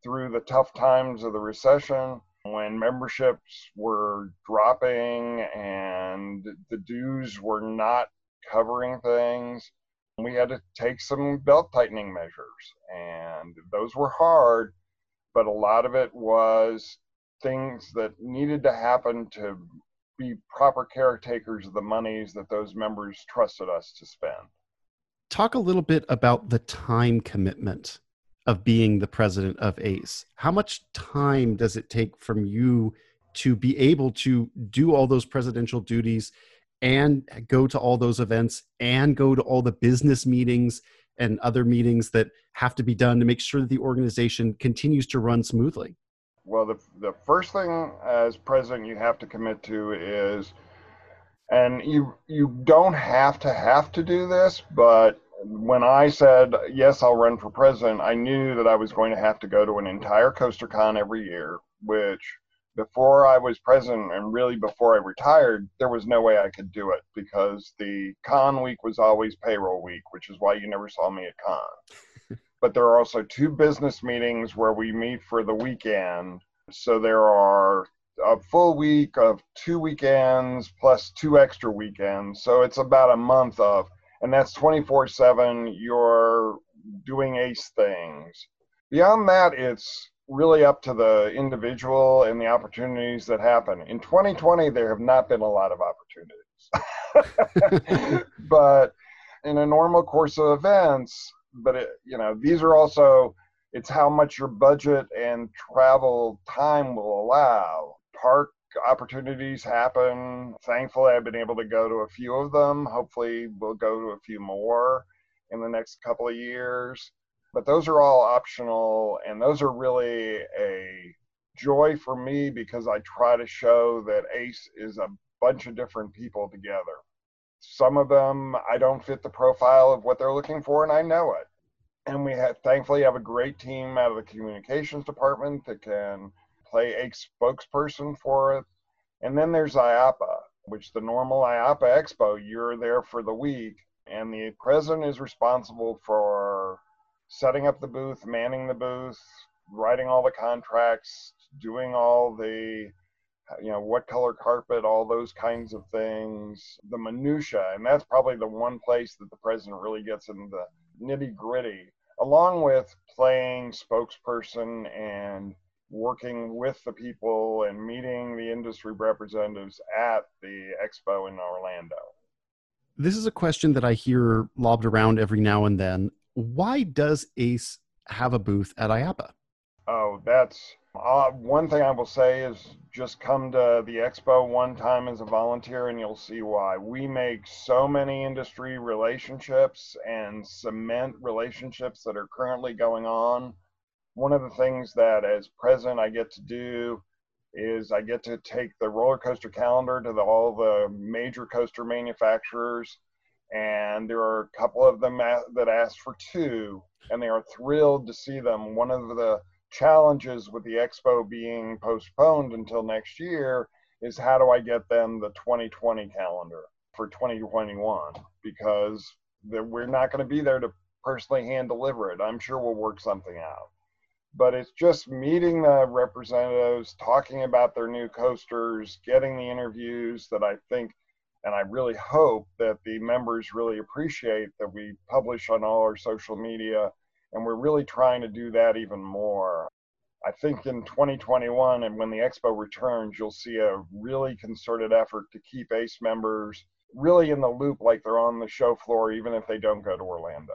through 0.03 0.29
the 0.31 0.39
tough 0.41 0.73
times 0.73 1.23
of 1.23 1.33
the 1.33 1.39
recession 1.39 2.19
when 2.43 2.79
memberships 2.79 3.69
were 3.75 4.31
dropping 4.45 5.41
and 5.55 6.45
the 6.69 6.77
dues 6.77 7.41
were 7.41 7.61
not 7.61 8.07
covering 8.51 8.99
things 9.01 9.71
We 10.17 10.33
had 10.33 10.49
to 10.49 10.61
take 10.75 10.99
some 11.01 11.37
belt 11.39 11.71
tightening 11.73 12.11
measures, 12.13 12.73
and 12.95 13.55
those 13.71 13.95
were 13.95 14.09
hard, 14.09 14.73
but 15.33 15.45
a 15.45 15.51
lot 15.51 15.85
of 15.85 15.93
it 15.93 16.13
was 16.13 16.97
things 17.41 17.91
that 17.93 18.13
needed 18.19 18.63
to 18.63 18.73
happen 18.73 19.27
to 19.31 19.57
be 20.17 20.35
proper 20.49 20.85
caretakers 20.85 21.67
of 21.67 21.73
the 21.73 21.81
monies 21.81 22.33
that 22.33 22.49
those 22.49 22.75
members 22.75 23.23
trusted 23.29 23.69
us 23.69 23.93
to 23.99 24.05
spend. 24.05 24.33
Talk 25.29 25.55
a 25.55 25.59
little 25.59 25.81
bit 25.81 26.05
about 26.09 26.49
the 26.49 26.59
time 26.59 27.21
commitment 27.21 27.99
of 28.47 28.63
being 28.63 28.97
the 28.97 29.07
president 29.07 29.59
of 29.59 29.77
ACE. 29.79 30.25
How 30.35 30.51
much 30.51 30.81
time 30.93 31.55
does 31.55 31.75
it 31.75 31.89
take 31.89 32.17
from 32.17 32.45
you 32.45 32.93
to 33.35 33.55
be 33.55 33.77
able 33.77 34.11
to 34.11 34.49
do 34.69 34.95
all 34.95 35.05
those 35.05 35.25
presidential 35.25 35.81
duties 35.81 36.31
and 36.81 37.29
go 37.47 37.67
to 37.67 37.77
all 37.77 37.97
those 37.97 38.19
events 38.19 38.63
and 38.79 39.15
go 39.15 39.35
to 39.35 39.41
all 39.41 39.61
the 39.61 39.71
business 39.71 40.25
meetings 40.25 40.81
and 41.17 41.39
other 41.39 41.65
meetings 41.65 42.09
that 42.11 42.29
have 42.53 42.73
to 42.75 42.83
be 42.83 42.95
done 42.95 43.19
to 43.19 43.25
make 43.25 43.39
sure 43.39 43.61
that 43.61 43.69
the 43.69 43.77
organization 43.77 44.55
continues 44.59 45.05
to 45.07 45.19
run 45.19 45.43
smoothly? 45.43 45.95
Well, 46.47 46.65
the, 46.65 46.79
the 47.01 47.13
first 47.25 47.51
thing 47.51 47.91
as 48.05 48.37
president 48.37 48.87
you 48.87 48.95
have 48.95 49.19
to 49.19 49.27
commit 49.27 49.61
to 49.63 49.91
is, 49.91 50.53
and 51.51 51.83
you 51.83 52.15
you 52.27 52.57
don't 52.63 52.93
have 52.93 53.37
to 53.39 53.53
have 53.53 53.91
to 53.93 54.03
do 54.03 54.29
this, 54.29 54.63
but 54.73 55.19
when 55.43 55.83
I 55.83 56.07
said 56.07 56.55
yes, 56.71 57.03
I'll 57.03 57.17
run 57.17 57.37
for 57.37 57.49
president, 57.49 57.99
I 57.99 58.13
knew 58.13 58.55
that 58.55 58.65
I 58.65 58.75
was 58.75 58.93
going 58.93 59.13
to 59.13 59.19
have 59.19 59.39
to 59.39 59.47
go 59.47 59.65
to 59.65 59.77
an 59.79 59.87
entire 59.87 60.31
CoasterCon 60.31 60.97
every 60.97 61.25
year, 61.25 61.59
which 61.83 62.23
before 62.77 63.27
I 63.27 63.37
was 63.37 63.59
president 63.59 64.13
and 64.13 64.31
really 64.31 64.55
before 64.55 64.95
I 64.95 65.03
retired, 65.03 65.67
there 65.79 65.89
was 65.89 66.07
no 66.07 66.21
way 66.21 66.37
I 66.37 66.49
could 66.49 66.71
do 66.71 66.91
it 66.91 67.01
because 67.13 67.73
the 67.77 68.13
con 68.25 68.61
week 68.61 68.83
was 68.83 68.99
always 68.99 69.35
payroll 69.35 69.83
week, 69.83 70.13
which 70.13 70.29
is 70.29 70.37
why 70.39 70.53
you 70.53 70.69
never 70.69 70.87
saw 70.87 71.09
me 71.09 71.25
at 71.25 71.35
con. 71.45 71.59
But 72.61 72.73
there 72.73 72.85
are 72.85 72.97
also 72.97 73.23
two 73.23 73.49
business 73.49 74.03
meetings 74.03 74.55
where 74.55 74.73
we 74.73 74.91
meet 74.91 75.21
for 75.23 75.43
the 75.43 75.53
weekend. 75.53 76.41
So 76.71 76.99
there 76.99 77.23
are 77.23 77.85
a 78.25 78.39
full 78.51 78.75
week 78.75 79.17
of 79.17 79.41
two 79.55 79.79
weekends 79.79 80.71
plus 80.79 81.11
two 81.11 81.39
extra 81.39 81.71
weekends. 81.71 82.43
So 82.43 82.63
it's 82.63 82.77
about 82.77 83.13
a 83.13 83.17
month 83.17 83.59
of, 83.59 83.87
and 84.21 84.33
that's 84.33 84.53
24 84.53 85.07
7. 85.07 85.75
You're 85.77 86.57
doing 87.05 87.35
ACE 87.35 87.71
things. 87.75 88.47
Beyond 88.89 89.27
that, 89.29 89.53
it's 89.53 90.09
really 90.27 90.65
up 90.65 90.81
to 90.81 90.93
the 90.93 91.31
individual 91.35 92.23
and 92.23 92.39
the 92.39 92.47
opportunities 92.47 93.25
that 93.27 93.39
happen. 93.39 93.81
In 93.87 93.99
2020, 93.99 94.69
there 94.71 94.89
have 94.89 94.99
not 94.99 95.29
been 95.29 95.41
a 95.41 95.49
lot 95.49 95.71
of 95.71 95.79
opportunities. 95.81 96.43
but 98.49 98.93
in 99.43 99.59
a 99.59 99.65
normal 99.65 100.03
course 100.03 100.37
of 100.37 100.57
events, 100.57 101.31
but 101.57 101.75
it, 101.75 101.89
you 102.05 102.17
know, 102.17 102.35
these 102.39 102.61
are 102.63 102.75
also 102.75 103.35
it's 103.73 103.89
how 103.89 104.09
much 104.09 104.39
your 104.39 104.47
budget 104.47 105.05
and 105.17 105.49
travel 105.73 106.39
time 106.49 106.95
will 106.95 107.21
allow. 107.21 107.95
Park 108.19 108.51
opportunities 108.87 109.63
happen. 109.63 110.55
Thankfully, 110.63 111.13
I've 111.13 111.23
been 111.23 111.35
able 111.35 111.55
to 111.55 111.65
go 111.65 111.89
to 111.89 111.95
a 111.95 112.07
few 112.07 112.33
of 112.35 112.51
them. 112.51 112.85
Hopefully, 112.85 113.47
we'll 113.59 113.73
go 113.73 113.99
to 113.99 114.07
a 114.11 114.19
few 114.19 114.39
more 114.39 115.05
in 115.51 115.61
the 115.61 115.69
next 115.69 115.99
couple 116.03 116.27
of 116.27 116.35
years 116.35 117.11
but 117.57 117.65
those 117.65 117.87
are 117.87 118.01
all 118.01 118.21
optional 118.21 119.17
and 119.27 119.41
those 119.41 119.63
are 119.63 119.71
really 119.71 120.37
a 120.59 121.15
joy 121.57 121.95
for 121.97 122.15
me 122.15 122.51
because 122.51 122.87
I 122.87 122.99
try 122.99 123.35
to 123.35 123.47
show 123.47 124.03
that 124.05 124.25
ACE 124.37 124.69
is 124.77 124.99
a 124.99 125.07
bunch 125.41 125.65
of 125.65 125.75
different 125.75 126.13
people 126.13 126.49
together. 126.49 126.97
Some 127.59 127.97
of 127.97 128.09
them 128.09 128.55
I 128.71 128.77
don't 128.77 129.03
fit 129.03 129.23
the 129.23 129.29
profile 129.29 129.91
of 129.91 130.03
what 130.03 130.19
they're 130.19 130.33
looking 130.33 130.61
for 130.61 130.83
and 130.83 130.91
I 130.91 131.01
know 131.01 131.33
it. 131.33 131.46
And 132.07 132.23
we 132.23 132.31
have 132.31 132.57
thankfully 132.59 133.03
have 133.03 133.15
a 133.15 133.19
great 133.19 133.59
team 133.59 133.97
out 133.97 134.11
of 134.11 134.15
the 134.17 134.23
communications 134.23 135.03
department 135.03 135.65
that 135.65 135.81
can 135.81 136.31
play 136.65 136.93
a 136.93 137.11
spokesperson 137.11 138.17
for 138.17 138.57
it. 138.57 138.65
And 139.21 139.37
then 139.37 139.51
there's 139.51 139.75
IAAPA, 139.75 140.37
which 140.63 140.93
the 140.93 141.01
normal 141.01 141.41
IAAPA 141.41 141.81
Expo, 141.81 142.39
you're 142.41 142.77
there 142.77 143.01
for 143.01 143.21
the 143.21 143.33
week 143.33 143.75
and 144.09 144.33
the 144.33 144.53
president 144.57 145.05
is 145.05 145.19
responsible 145.19 145.99
for 146.05 146.79
setting 147.27 147.67
up 147.67 147.81
the 147.81 147.87
booth, 147.87 148.25
manning 148.25 148.67
the 148.67 148.73
booth, 148.73 149.19
writing 149.69 150.07
all 150.07 150.23
the 150.23 150.31
contracts, 150.31 151.33
doing 151.59 151.93
all 151.93 152.33
the 152.35 152.89
you 153.61 153.71
know 153.71 153.79
what 153.79 154.07
color 154.07 154.33
carpet 154.33 154.83
all 154.83 155.05
those 155.05 155.31
kinds 155.31 155.73
of 155.73 155.81
things 155.89 156.77
the 156.89 156.97
minutia 156.97 157.71
and 157.75 157.85
that's 157.85 158.03
probably 158.03 158.35
the 158.35 158.45
one 158.45 158.77
place 158.83 159.15
that 159.17 159.29
the 159.29 159.37
president 159.37 159.81
really 159.81 160.03
gets 160.03 160.27
into 160.27 160.49
the 160.49 160.65
nitty 161.01 161.33
gritty 161.33 161.85
along 162.19 162.61
with 162.61 162.95
playing 163.15 163.71
spokesperson 163.71 164.85
and 164.97 165.53
working 165.89 166.55
with 166.55 166.83
the 166.83 166.91
people 166.91 167.65
and 167.69 167.85
meeting 167.85 168.35
the 168.35 168.51
industry 168.51 168.91
representatives 168.93 169.79
at 169.97 170.23
the 170.41 170.71
expo 170.83 171.29
in 171.29 171.37
orlando 171.39 171.95
this 172.97 173.15
is 173.15 173.25
a 173.25 173.31
question 173.31 173.73
that 173.73 173.85
i 173.85 173.93
hear 173.93 174.49
lobbed 174.57 174.85
around 174.85 175.19
every 175.19 175.39
now 175.39 175.65
and 175.65 175.79
then 175.79 176.09
why 176.37 176.83
does 176.83 177.25
ACE 177.35 177.79
have 178.09 178.33
a 178.33 178.39
booth 178.39 178.71
at 178.77 178.91
IAAPA? 178.91 179.31
Oh, 179.87 180.21
that's 180.23 180.75
uh, 181.03 181.31
one 181.31 181.69
thing 181.69 181.81
I 181.81 181.91
will 181.91 182.05
say 182.05 182.41
is 182.41 182.75
just 182.91 183.19
come 183.19 183.51
to 183.51 183.83
the 183.85 183.97
expo 183.97 184.47
one 184.47 184.75
time 184.75 185.07
as 185.07 185.21
a 185.21 185.25
volunteer 185.25 185.87
and 185.87 185.99
you'll 185.99 186.15
see 186.15 186.41
why. 186.41 186.77
We 186.77 187.07
make 187.07 187.45
so 187.47 187.87
many 187.87 188.23
industry 188.23 188.77
relationships 188.77 189.95
and 190.07 190.47
cement 190.47 191.15
relationships 191.21 192.03
that 192.03 192.17
are 192.17 192.27
currently 192.35 192.73
going 192.73 193.05
on. 193.05 193.53
One 194.15 194.33
of 194.33 194.41
the 194.41 194.49
things 194.51 194.93
that 194.93 195.23
as 195.23 195.49
president 195.59 195.99
I 195.99 196.09
get 196.09 196.31
to 196.31 196.41
do 196.41 197.03
is 197.53 197.91
I 197.91 198.01
get 198.01 198.23
to 198.23 198.37
take 198.37 198.71
the 198.79 198.89
roller 198.89 199.17
coaster 199.17 199.49
calendar 199.49 200.01
to 200.01 200.13
the, 200.13 200.21
all 200.21 200.55
the 200.55 200.87
major 200.91 201.45
coaster 201.45 201.83
manufacturers 201.83 202.97
and 203.53 204.09
there 204.09 204.19
are 204.19 204.41
a 204.41 204.57
couple 204.57 204.83
of 204.83 204.99
them 204.99 205.17
that 205.17 205.69
asked 205.69 206.01
for 206.01 206.15
two, 206.31 206.83
and 207.09 207.21
they 207.21 207.29
are 207.29 207.43
thrilled 207.55 208.07
to 208.07 208.13
see 208.13 208.39
them. 208.39 208.75
One 208.75 208.91
of 208.91 209.07
the 209.15 209.39
challenges 209.71 210.49
with 210.49 210.63
the 210.63 210.75
expo 210.75 211.27
being 211.27 211.77
postponed 211.81 212.53
until 212.53 212.83
next 212.83 213.19
year 213.19 213.67
is 214.01 214.17
how 214.17 214.37
do 214.37 214.49
I 214.49 214.59
get 214.59 214.87
them 214.89 215.19
the 215.19 215.29
2020 215.29 216.09
calendar 216.09 216.63
for 216.95 217.07
2021 217.07 218.13
because 218.43 219.05
we're 219.49 219.87
not 219.87 220.11
going 220.11 220.19
to 220.19 220.35
be 220.35 220.41
there 220.41 220.59
to 220.59 220.71
personally 221.03 221.45
hand 221.45 221.69
deliver 221.69 222.11
it. 222.11 222.21
I'm 222.21 222.39
sure 222.39 222.59
we'll 222.59 222.75
work 222.75 222.99
something 222.99 223.37
out. 223.37 223.69
But 224.35 224.53
it's 224.53 224.71
just 224.71 225.07
meeting 225.07 225.63
the 225.63 225.87
representatives, 225.87 226.95
talking 227.03 227.43
about 227.43 227.73
their 227.73 227.87
new 227.87 228.07
coasters, 228.09 228.99
getting 229.05 229.35
the 229.35 229.49
interviews 229.49 230.27
that 230.31 230.43
I 230.43 230.55
think 230.69 230.91
and 231.43 231.55
I 231.55 231.61
really 231.61 231.95
hope 231.95 232.47
that 232.59 232.77
the 232.83 232.99
members 232.99 233.53
really 233.53 233.77
appreciate 233.77 234.49
that 234.59 234.73
we 234.73 234.95
publish 235.09 235.49
on 235.49 235.63
all 235.63 235.79
our 235.79 235.95
social 235.95 236.35
media, 236.35 236.91
and 237.33 237.45
we're 237.45 237.55
really 237.55 237.83
trying 237.83 238.21
to 238.21 238.27
do 238.27 238.51
that 238.51 238.77
even 238.77 239.03
more. 239.03 239.69
I 240.25 240.31
think 240.41 240.65
in 240.65 240.83
2021 240.83 241.83
and 241.83 241.97
when 241.97 242.09
the 242.09 242.17
expo 242.17 242.57
returns, 242.57 243.17
you'll 243.17 243.31
see 243.31 243.57
a 243.57 243.83
really 243.93 244.35
concerted 244.35 244.91
effort 244.91 245.25
to 245.31 245.39
keep 245.39 245.71
ACE 245.71 245.97
members 246.01 246.65
really 246.93 247.29
in 247.29 247.41
the 247.41 247.47
loop 247.47 247.81
like 247.81 248.01
they're 248.03 248.19
on 248.19 248.39
the 248.39 248.47
show 248.47 248.75
floor, 248.75 249.11
even 249.11 249.33
if 249.33 249.45
they 249.47 249.57
don't 249.57 249.83
go 249.83 249.95
to 249.95 250.03
Orlando. 250.03 250.53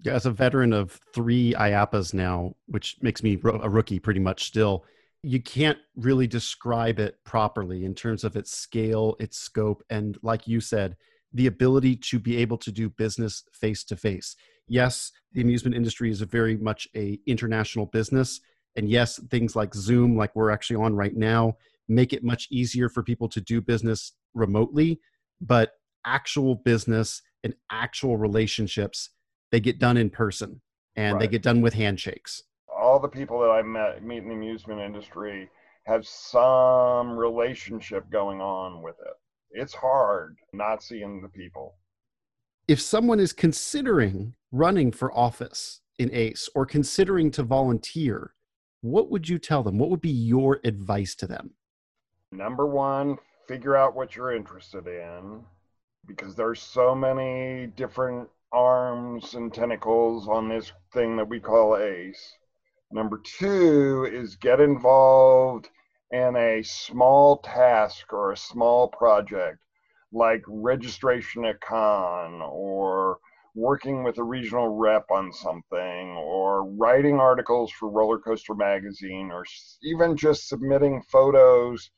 Yeah, 0.00 0.14
as 0.14 0.26
a 0.26 0.30
veteran 0.30 0.72
of 0.72 1.00
three 1.12 1.54
IAAPAs 1.54 2.14
now, 2.14 2.54
which 2.66 2.96
makes 3.02 3.22
me 3.22 3.38
a 3.44 3.68
rookie 3.68 3.98
pretty 3.98 4.20
much 4.20 4.44
still, 4.44 4.84
you 5.22 5.42
can't 5.42 5.78
really 5.96 6.28
describe 6.28 7.00
it 7.00 7.16
properly 7.24 7.84
in 7.84 7.94
terms 7.94 8.22
of 8.22 8.36
its 8.36 8.52
scale, 8.52 9.16
its 9.18 9.36
scope, 9.36 9.82
and 9.90 10.16
like 10.22 10.46
you 10.46 10.60
said, 10.60 10.96
the 11.32 11.48
ability 11.48 11.96
to 11.96 12.18
be 12.18 12.36
able 12.36 12.56
to 12.58 12.72
do 12.72 12.88
business 12.88 13.42
face 13.52 13.84
to 13.84 13.96
face. 13.96 14.36
Yes, 14.68 15.12
the 15.32 15.40
amusement 15.40 15.74
industry 15.74 16.10
is 16.10 16.20
a 16.20 16.26
very 16.26 16.56
much 16.56 16.88
a 16.94 17.18
international 17.26 17.86
business, 17.86 18.40
and 18.76 18.88
yes, 18.88 19.18
things 19.30 19.56
like 19.56 19.74
Zoom, 19.74 20.16
like 20.16 20.34
we're 20.34 20.50
actually 20.50 20.76
on 20.76 20.94
right 20.94 21.16
now, 21.16 21.56
make 21.88 22.12
it 22.12 22.22
much 22.22 22.48
easier 22.50 22.88
for 22.88 23.02
people 23.02 23.28
to 23.30 23.40
do 23.40 23.60
business 23.60 24.12
remotely. 24.34 25.00
But 25.40 25.72
actual 26.04 26.56
business 26.56 27.22
and 27.44 27.54
actual 27.70 28.16
relationships, 28.16 29.10
they 29.52 29.60
get 29.60 29.78
done 29.78 29.96
in 29.96 30.10
person 30.10 30.60
and 30.96 31.14
right. 31.14 31.20
they 31.20 31.28
get 31.28 31.42
done 31.42 31.60
with 31.60 31.74
handshakes 31.74 32.42
all 32.78 32.98
the 32.98 33.08
people 33.08 33.40
that 33.40 33.50
I 33.50 33.62
met 33.62 34.04
meet 34.04 34.22
in 34.22 34.28
the 34.28 34.34
amusement 34.34 34.80
industry 34.80 35.50
have 35.84 36.06
some 36.06 37.16
relationship 37.16 38.08
going 38.10 38.40
on 38.40 38.82
with 38.82 38.96
it. 39.00 39.14
It's 39.50 39.74
hard 39.74 40.36
not 40.52 40.82
seeing 40.82 41.22
the 41.22 41.28
people. 41.28 41.74
If 42.68 42.80
someone 42.80 43.18
is 43.18 43.32
considering 43.32 44.34
running 44.52 44.92
for 44.92 45.16
office 45.16 45.80
in 45.98 46.10
ACE 46.12 46.48
or 46.54 46.64
considering 46.64 47.30
to 47.32 47.42
volunteer, 47.42 48.34
what 48.80 49.10
would 49.10 49.28
you 49.28 49.38
tell 49.38 49.62
them? 49.62 49.78
What 49.78 49.90
would 49.90 50.00
be 50.00 50.10
your 50.10 50.60
advice 50.64 51.14
to 51.16 51.26
them? 51.26 51.50
Number 52.32 52.66
one, 52.66 53.18
figure 53.46 53.76
out 53.76 53.96
what 53.96 54.14
you're 54.14 54.34
interested 54.34 54.86
in 54.86 55.42
because 56.06 56.34
there's 56.34 56.60
so 56.60 56.94
many 56.94 57.66
different 57.76 58.28
arms 58.52 59.34
and 59.34 59.52
tentacles 59.52 60.28
on 60.28 60.48
this 60.48 60.72
thing 60.92 61.16
that 61.16 61.28
we 61.28 61.40
call 61.40 61.76
ACE. 61.76 62.34
Number 62.90 63.20
two 63.38 64.08
is 64.10 64.36
get 64.36 64.60
involved 64.60 65.68
in 66.10 66.34
a 66.36 66.62
small 66.62 67.38
task 67.38 68.12
or 68.12 68.32
a 68.32 68.36
small 68.36 68.88
project 68.88 69.58
like 70.12 70.42
registration 70.46 71.44
at 71.44 71.60
con 71.60 72.40
or 72.42 73.18
working 73.58 74.04
with 74.04 74.18
a 74.18 74.22
regional 74.22 74.68
rep 74.68 75.04
on 75.10 75.32
something 75.32 76.16
or 76.16 76.64
writing 76.76 77.18
articles 77.18 77.72
for 77.72 77.90
roller 77.90 78.18
coaster 78.18 78.54
magazine 78.54 79.30
or 79.32 79.44
even 79.82 80.16
just 80.16 80.48
submitting 80.48 81.02
photos 81.02 81.90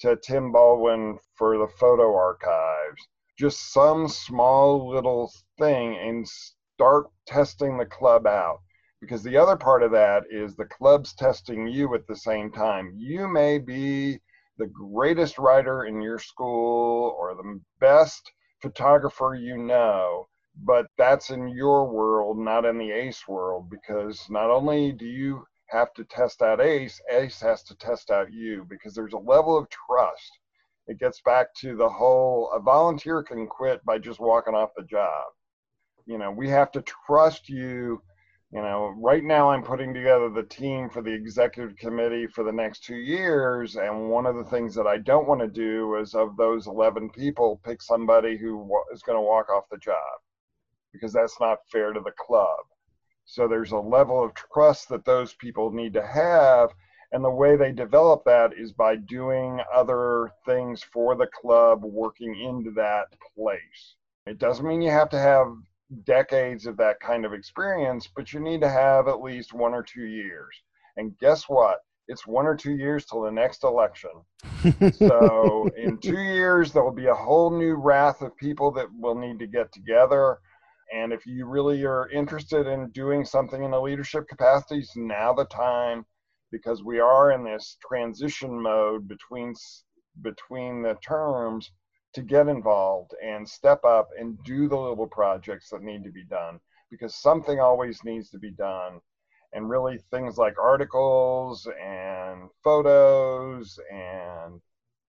to 0.00 0.16
tim 0.16 0.50
baldwin 0.50 1.16
for 1.36 1.56
the 1.58 1.68
photo 1.78 2.14
archives 2.14 3.08
just 3.38 3.72
some 3.72 4.08
small 4.08 4.88
little 4.88 5.30
thing 5.58 5.96
and 5.96 6.26
start 6.28 7.06
testing 7.26 7.76
the 7.76 7.86
club 7.86 8.26
out 8.26 8.60
because 9.00 9.22
the 9.22 9.36
other 9.36 9.56
part 9.56 9.82
of 9.82 9.90
that 9.90 10.24
is 10.30 10.56
the 10.56 10.64
club's 10.64 11.14
testing 11.14 11.66
you 11.66 11.94
at 11.94 12.06
the 12.06 12.16
same 12.16 12.50
time. 12.50 12.92
You 12.96 13.28
may 13.28 13.58
be 13.58 14.18
the 14.56 14.66
greatest 14.66 15.38
writer 15.38 15.84
in 15.84 16.00
your 16.00 16.18
school 16.18 17.14
or 17.18 17.34
the 17.34 17.60
best 17.80 18.32
photographer 18.62 19.34
you 19.34 19.58
know, 19.58 20.26
but 20.62 20.86
that's 20.96 21.30
in 21.30 21.48
your 21.48 21.86
world, 21.88 22.38
not 22.38 22.64
in 22.64 22.78
the 22.78 22.90
ACE 22.90 23.26
world, 23.26 23.68
because 23.68 24.28
not 24.30 24.50
only 24.50 24.92
do 24.92 25.06
you 25.06 25.44
have 25.66 25.92
to 25.94 26.04
test 26.04 26.42
out 26.42 26.60
ACE, 26.60 27.00
ACE 27.10 27.40
has 27.40 27.62
to 27.64 27.74
test 27.76 28.10
out 28.10 28.32
you 28.32 28.64
because 28.68 28.94
there's 28.94 29.14
a 29.14 29.18
level 29.18 29.58
of 29.58 29.68
trust. 29.68 30.38
It 30.86 31.00
gets 31.00 31.20
back 31.22 31.52
to 31.56 31.76
the 31.76 31.88
whole 31.88 32.50
a 32.52 32.60
volunteer 32.60 33.22
can 33.22 33.46
quit 33.46 33.84
by 33.84 33.98
just 33.98 34.20
walking 34.20 34.54
off 34.54 34.70
the 34.76 34.84
job. 34.84 35.24
You 36.06 36.18
know, 36.18 36.30
we 36.30 36.48
have 36.50 36.70
to 36.72 36.82
trust 36.82 37.48
you 37.48 38.02
you 38.52 38.62
know, 38.62 38.94
right 38.98 39.24
now 39.24 39.50
I'm 39.50 39.64
putting 39.64 39.92
together 39.92 40.30
the 40.30 40.44
team 40.44 40.88
for 40.88 41.02
the 41.02 41.12
executive 41.12 41.76
committee 41.76 42.28
for 42.28 42.44
the 42.44 42.52
next 42.52 42.84
two 42.84 42.94
years. 42.94 43.74
And 43.74 44.10
one 44.10 44.26
of 44.26 44.36
the 44.36 44.44
things 44.44 44.76
that 44.76 44.86
I 44.86 44.98
don't 44.98 45.26
want 45.26 45.40
to 45.40 45.48
do 45.48 45.96
is 45.96 46.14
of 46.14 46.36
those 46.36 46.68
11 46.68 47.10
people, 47.10 47.60
pick 47.64 47.82
somebody 47.82 48.36
who 48.36 48.70
is 48.92 49.02
going 49.02 49.16
to 49.16 49.22
walk 49.22 49.48
off 49.50 49.64
the 49.72 49.78
job 49.78 49.96
because 50.94 51.12
that's 51.12 51.38
not 51.40 51.58
fair 51.70 51.92
to 51.92 52.00
the 52.00 52.12
club. 52.12 52.60
So 53.26 53.48
there's 53.48 53.72
a 53.72 53.78
level 53.78 54.22
of 54.22 54.32
trust 54.34 54.88
that 54.90 55.04
those 55.04 55.34
people 55.34 55.70
need 55.70 55.92
to 55.94 56.06
have. 56.06 56.70
And 57.12 57.22
the 57.24 57.30
way 57.30 57.56
they 57.56 57.72
develop 57.72 58.24
that 58.24 58.52
is 58.56 58.72
by 58.72 58.96
doing 58.96 59.60
other 59.72 60.30
things 60.46 60.82
for 60.82 61.14
the 61.14 61.28
club, 61.28 61.82
working 61.84 62.34
into 62.40 62.70
that 62.72 63.06
place. 63.36 63.96
It 64.26 64.38
doesn't 64.38 64.66
mean 64.66 64.82
you 64.82 64.90
have 64.90 65.10
to 65.10 65.18
have 65.18 65.54
decades 66.04 66.66
of 66.66 66.76
that 66.78 67.00
kind 67.00 67.24
of 67.24 67.32
experience, 67.32 68.08
but 68.14 68.32
you 68.32 68.40
need 68.40 68.60
to 68.62 68.68
have 68.68 69.06
at 69.08 69.22
least 69.22 69.52
one 69.52 69.74
or 69.74 69.82
two 69.82 70.04
years. 70.04 70.54
And 70.96 71.16
guess 71.18 71.48
what? 71.48 71.80
It's 72.08 72.26
one 72.26 72.46
or 72.46 72.54
two 72.54 72.76
years 72.76 73.06
till 73.06 73.22
the 73.22 73.30
next 73.30 73.64
election. 73.64 74.10
so 74.92 75.68
in 75.76 75.98
two 75.98 76.20
years, 76.20 76.72
there 76.72 76.84
will 76.84 76.92
be 76.92 77.06
a 77.06 77.14
whole 77.14 77.50
new 77.50 77.74
wrath 77.74 78.20
of 78.22 78.36
people 78.36 78.70
that 78.72 78.88
will 78.98 79.14
need 79.14 79.38
to 79.38 79.46
get 79.46 79.72
together. 79.72 80.38
And 80.94 81.12
if 81.12 81.26
you 81.26 81.46
really 81.46 81.84
are 81.84 82.08
interested 82.10 82.68
in 82.68 82.90
doing 82.90 83.24
something 83.24 83.64
in 83.64 83.72
a 83.72 83.80
leadership 83.80 84.28
capacity, 84.28 84.78
it's 84.78 84.96
now 84.96 85.32
the 85.32 85.44
time 85.46 86.06
because 86.52 86.84
we 86.84 87.00
are 87.00 87.32
in 87.32 87.42
this 87.42 87.76
transition 87.84 88.62
mode 88.62 89.08
between 89.08 89.54
between 90.22 90.82
the 90.82 90.94
terms 91.04 91.72
to 92.12 92.22
get 92.22 92.46
involved 92.46 93.12
and 93.20 93.48
step 93.48 93.84
up 93.84 94.08
and 94.16 94.38
do 94.44 94.68
the 94.68 94.76
little 94.76 95.08
projects 95.08 95.68
that 95.70 95.82
need 95.82 96.04
to 96.04 96.12
be 96.12 96.24
done 96.26 96.60
because 96.92 97.16
something 97.16 97.58
always 97.58 98.04
needs 98.04 98.30
to 98.30 98.38
be 98.38 98.52
done. 98.52 99.00
And 99.52 99.68
really, 99.68 99.98
things 100.12 100.38
like 100.38 100.56
articles 100.60 101.66
and 101.82 102.48
photos 102.62 103.80
and 103.92 104.60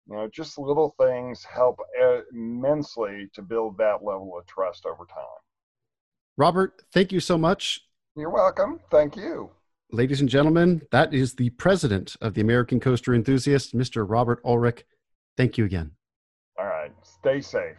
you 0.07 0.15
know 0.15 0.27
just 0.27 0.57
little 0.57 0.95
things 0.99 1.43
help 1.43 1.79
eh, 2.01 2.21
immensely 2.33 3.29
to 3.35 3.43
build 3.43 3.77
that 3.77 4.03
level 4.03 4.39
of 4.39 4.47
trust 4.47 4.87
over 4.87 5.05
time. 5.05 5.46
Robert, 6.37 6.83
thank 6.93 7.11
you 7.11 7.19
so 7.19 7.37
much. 7.37 7.81
You're 8.15 8.29
welcome. 8.29 8.79
Thank 8.91 9.15
you. 9.15 9.49
Ladies 9.91 10.21
and 10.21 10.29
gentlemen, 10.29 10.81
that 10.91 11.13
is 11.13 11.33
the 11.33 11.49
president 11.51 12.15
of 12.21 12.33
the 12.33 12.41
American 12.41 12.79
Coaster 12.79 13.15
Enthusiast, 13.15 13.75
Mr. 13.75 14.05
Robert 14.07 14.39
Ulrich. 14.45 14.83
Thank 15.35 15.57
you 15.57 15.65
again. 15.65 15.91
All 16.59 16.65
right. 16.65 16.91
Stay 17.03 17.41
safe. 17.41 17.77